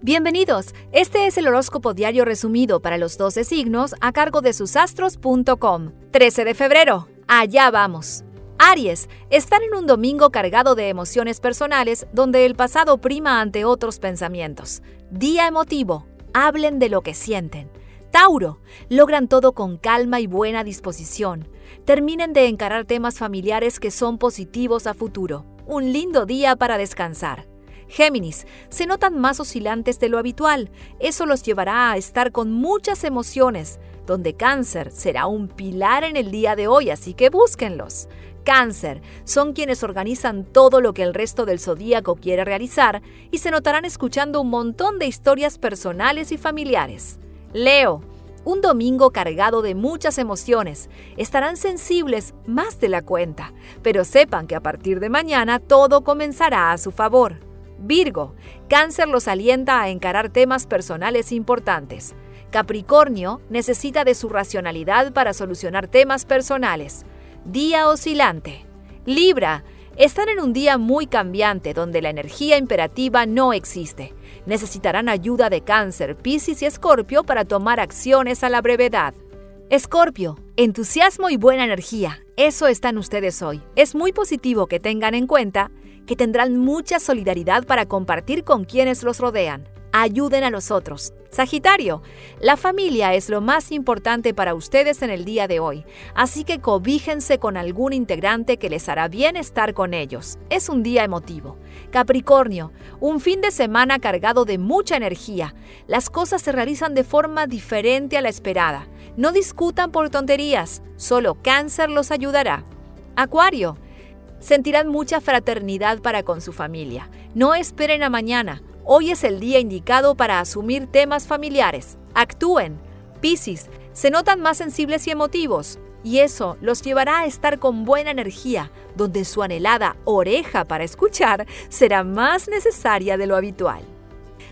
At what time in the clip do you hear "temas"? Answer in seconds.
22.84-23.18, 60.30-60.66, 65.86-66.24, 120.86-121.26